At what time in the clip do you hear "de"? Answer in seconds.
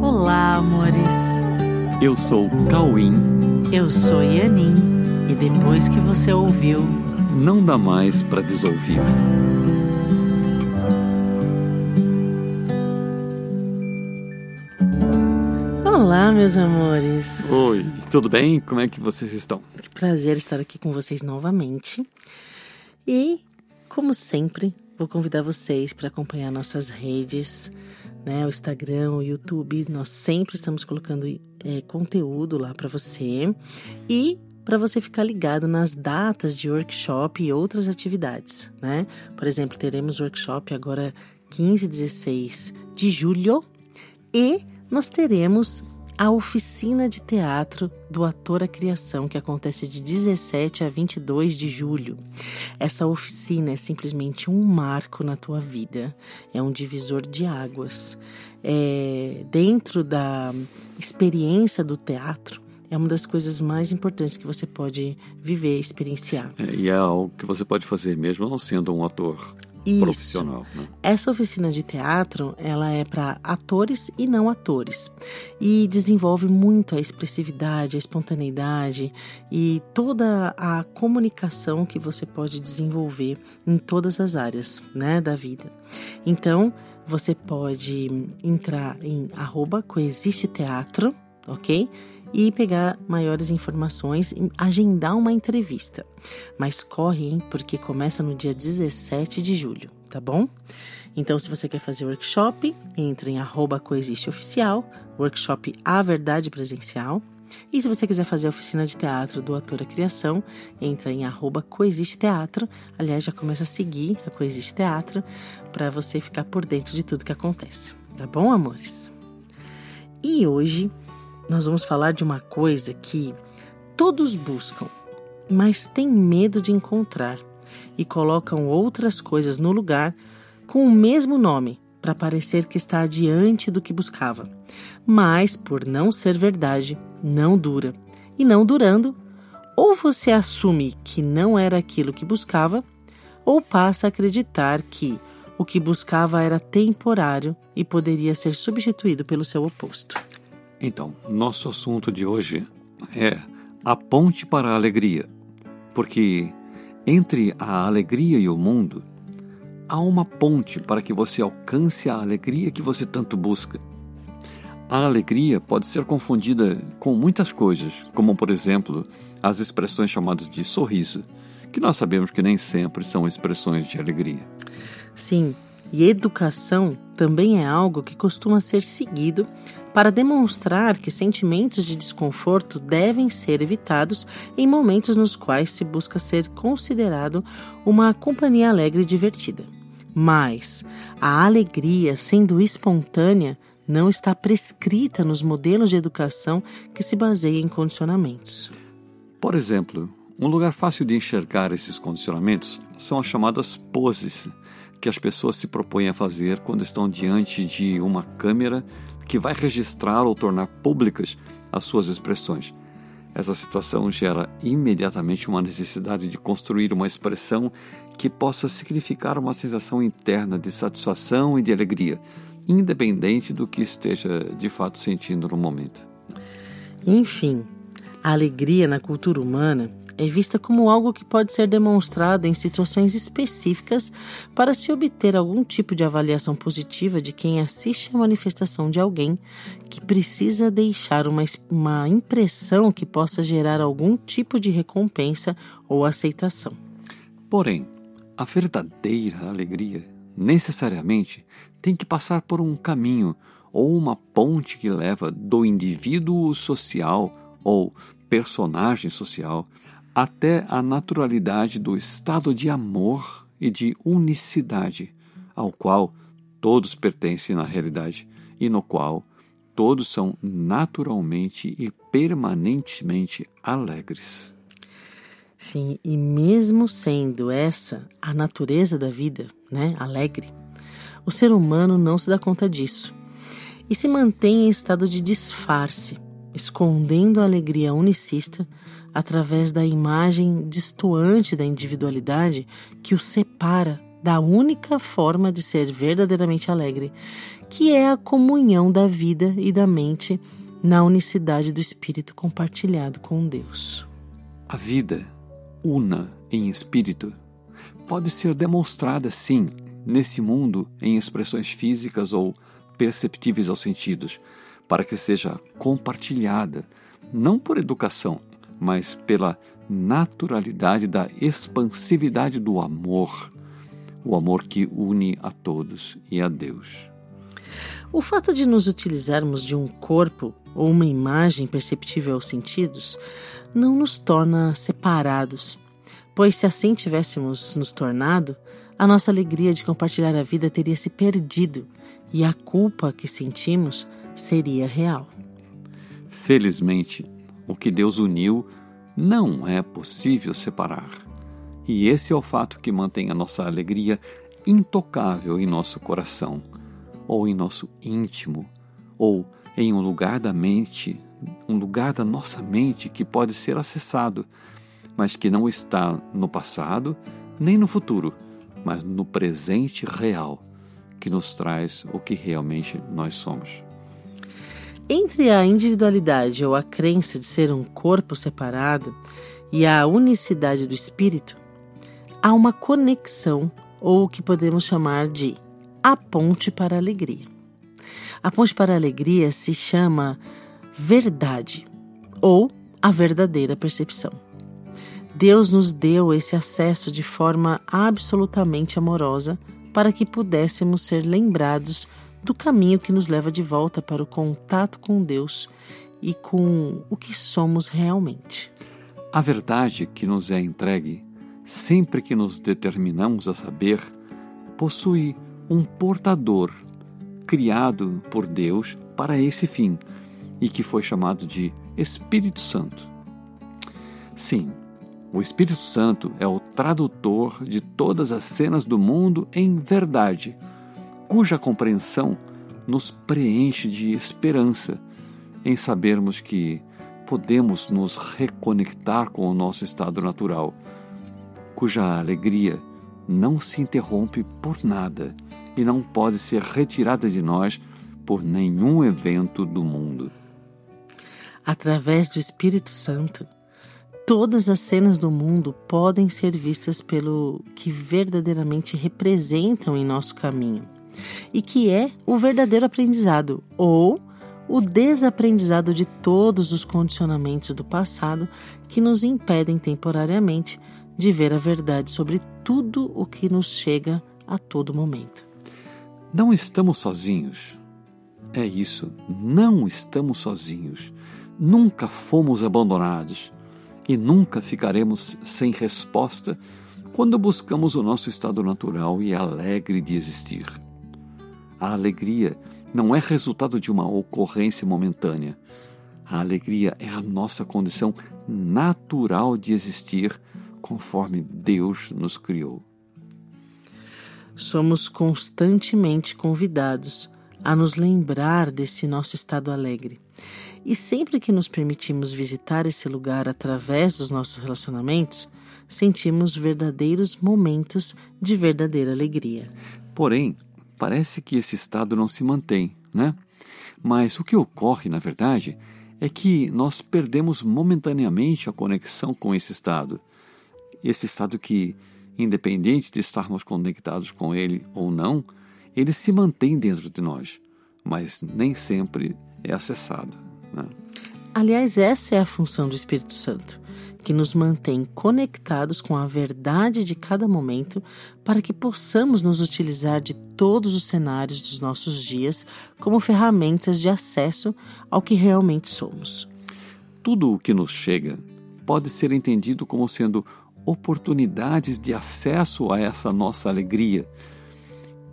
36.56-36.70, 42.94-43.10, 47.08-47.20, 49.86-50.02, 51.56-51.68, 57.22-57.46, 71.70-71.82, 99.40-99.54, 108.84-108.96, 116.94-117.02, 122.12-122.22, 126.60-126.72, 152.12-152.24, 170.48-170.62, 173.86-173.98, 181.84-181.96, 195.90-195.96, 201.04-201.16, 207.64-208.00, 216.28-216.38, 220.58-220.72, 221.62-221.72, 224.58-224.68, 235.94-236.02, 237.22-237.32, 238.90-238.98, 244.58-244.70, 262.52-262.68, 263.70-263.94, 285.08-285.20, 295.50-295.60, 328.52-328.64, 329.62-329.76, 339.72-339.84, 377.38-377.46, 385.26-385.56, 397.10-397.22, 403.50-403.62, 421.46-421.72, 427.64-427.80, 433.86-434.12, 447.28-447.42, 465.94-466.04, 471.16-471.32, 490.00-490.14, 493.78-493.90, 499.56-499.72, 518.40-518.56, 533.10-533.20, 537.10-537.20, 547.02-547.14, 550.20-550.34, 554.00-554.08, 561.98-562.12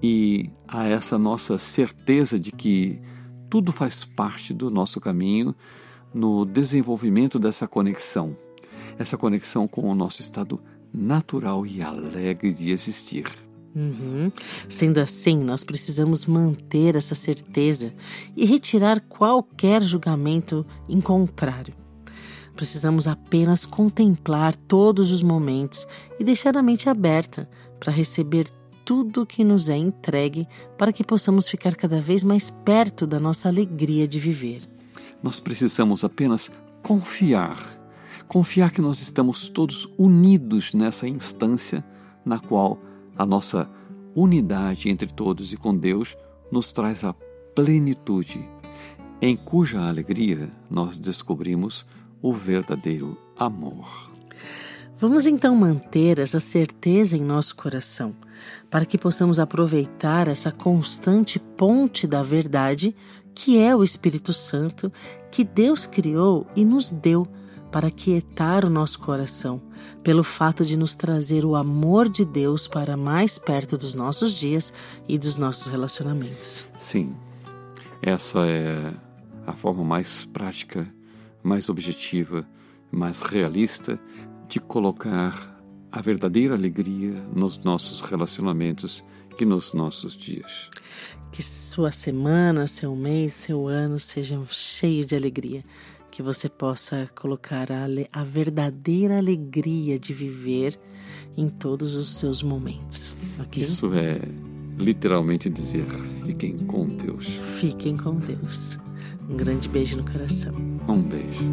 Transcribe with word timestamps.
e 0.01 0.49
a 0.67 0.85
essa 0.87 1.17
nossa 1.17 1.57
certeza 1.57 2.39
de 2.39 2.51
que 2.51 3.01
tudo 3.49 3.71
faz 3.71 4.05
parte 4.05 4.53
do 4.53 4.69
nosso 4.69 5.01
caminho 5.01 5.55
no 6.15 6.45
desenvolvimento 6.45 7.37
dessa 7.37 7.67
conexão 7.67 8.35
essa 8.97 9.17
conexão 9.17 9.67
com 9.67 9.89
o 9.89 9.95
nosso 9.95 10.21
estado 10.21 10.59
natural 10.93 11.65
e 11.65 11.81
alegre 11.81 12.53
de 12.53 12.71
existir. 12.71 13.25
Uhum. 13.75 14.31
Sendo 14.69 14.99
assim, 14.99 15.37
nós 15.37 15.63
precisamos 15.63 16.25
manter 16.25 16.95
essa 16.95 17.13
certeza 17.13 17.93
e 18.35 18.45
retirar 18.45 19.01
qualquer 19.01 19.81
julgamento 19.81 20.65
em 20.87 21.01
contrário. 21.01 21.73
Precisamos 22.55 23.05
apenas 23.05 23.65
contemplar 23.65 24.55
todos 24.55 25.11
os 25.11 25.21
momentos 25.21 25.85
e 26.17 26.23
deixar 26.23 26.55
a 26.55 26.63
mente 26.63 26.87
aberta 26.87 27.49
para 27.77 27.91
receber 27.91 28.47
tudo 28.85 29.25
que 29.25 29.43
nos 29.43 29.67
é 29.67 29.75
entregue 29.75 30.47
para 30.77 30.93
que 30.93 31.03
possamos 31.03 31.49
ficar 31.49 31.75
cada 31.75 31.99
vez 31.99 32.23
mais 32.23 32.49
perto 32.49 33.05
da 33.05 33.19
nossa 33.19 33.49
alegria 33.49 34.07
de 34.07 34.19
viver. 34.19 34.74
Nós 35.21 35.39
precisamos 35.39 36.03
apenas 36.03 36.51
confiar. 36.81 37.79
Confiar 38.27 38.71
que 38.71 38.81
nós 38.81 39.01
estamos 39.01 39.49
todos 39.49 39.89
unidos 39.97 40.73
nessa 40.73 41.07
instância 41.07 41.83
na 42.23 42.39
qual 42.39 42.79
a 43.15 43.25
nossa 43.25 43.69
unidade 44.15 44.89
entre 44.89 45.07
todos 45.07 45.53
e 45.53 45.57
com 45.57 45.75
Deus 45.75 46.17
nos 46.51 46.71
traz 46.71 47.03
a 47.03 47.13
plenitude, 47.53 48.47
em 49.21 49.35
cuja 49.35 49.79
alegria 49.81 50.51
nós 50.69 50.97
descobrimos 50.97 51.85
o 52.21 52.33
verdadeiro 52.33 53.17
amor. 53.37 54.15
Vamos 54.97 55.25
então 55.25 55.53
manter 55.55 56.19
essa 56.19 56.39
certeza 56.39 57.17
em 57.17 57.21
nosso 57.21 57.55
coração, 57.55 58.15
para 58.69 58.85
que 58.85 58.97
possamos 58.97 59.39
aproveitar 59.39 60.27
essa 60.27 60.51
constante 60.51 61.37
ponte 61.37 62.07
da 62.07 62.23
verdade, 62.23 62.95
que 63.35 63.59
é 63.59 63.75
o 63.75 63.83
Espírito 63.83 64.31
Santo, 64.31 64.91
que 65.29 65.43
Deus 65.43 65.85
criou 65.85 66.47
e 66.55 66.63
nos 66.63 66.89
deu 66.89 67.27
para 67.71 67.91
quietar 67.91 68.63
o 68.63 68.69
nosso 68.69 68.97
coração, 68.99 69.61
pelo 70.01 70.23
fato 70.23 70.65
de 70.65 70.77
nos 70.77 70.95
trazer 70.95 71.43
o 71.43 71.55
amor 71.55 72.07
de 72.07 72.23
Deus 72.23 72.69
para 72.69 72.95
mais 72.95 73.37
perto 73.37 73.77
dos 73.77 73.93
nossos 73.93 74.33
dias 74.33 74.73
e 75.09 75.17
dos 75.17 75.35
nossos 75.35 75.67
relacionamentos. 75.67 76.65
Sim, 76.79 77.13
essa 78.01 78.39
é 78.47 78.93
a 79.45 79.51
forma 79.51 79.83
mais 79.83 80.23
prática, 80.23 80.87
mais 81.43 81.67
objetiva, 81.69 82.47
mais 82.89 83.19
realista 83.19 83.99
de 84.47 84.59
colocar 84.59 85.53
a 85.91 86.01
verdadeira 86.01 86.55
alegria 86.55 87.13
nos 87.33 87.59
nossos 87.59 87.99
relacionamentos 88.01 89.03
e 89.39 89.45
nos 89.45 89.73
nossos 89.73 90.15
dias. 90.15 90.69
Que 91.35 91.43
sua 91.43 91.91
semana, 91.91 92.65
seu 92.65 92.95
mês, 92.95 93.33
seu 93.33 93.67
ano 93.67 93.99
sejam 93.99 94.45
cheios 94.47 95.05
de 95.05 95.15
alegria 95.15 95.61
que 96.09 96.21
você 96.21 96.47
possa 96.47 97.09
colocar 97.13 97.67
a, 97.69 97.87
a 98.13 98.23
verdadeira 98.23 99.17
alegria 99.17 99.99
de 99.99 100.13
viver 100.13 100.79
em 101.35 101.49
todos 101.49 101.93
os 101.93 102.17
seus 102.17 102.41
momentos. 102.41 103.13
Okay? 103.37 103.63
Isso 103.63 103.93
é 103.93 104.21
literalmente 104.77 105.49
dizer: 105.49 105.85
fiquem 106.25 106.57
com 106.59 106.87
Deus. 106.87 107.27
Fiquem 107.59 107.97
com 107.97 108.15
Deus. 108.15 108.79
Um 109.29 109.35
grande 109.35 109.67
beijo 109.67 109.97
no 109.97 110.09
coração. 110.09 110.55
Um 110.87 111.01
beijo. 111.01 111.43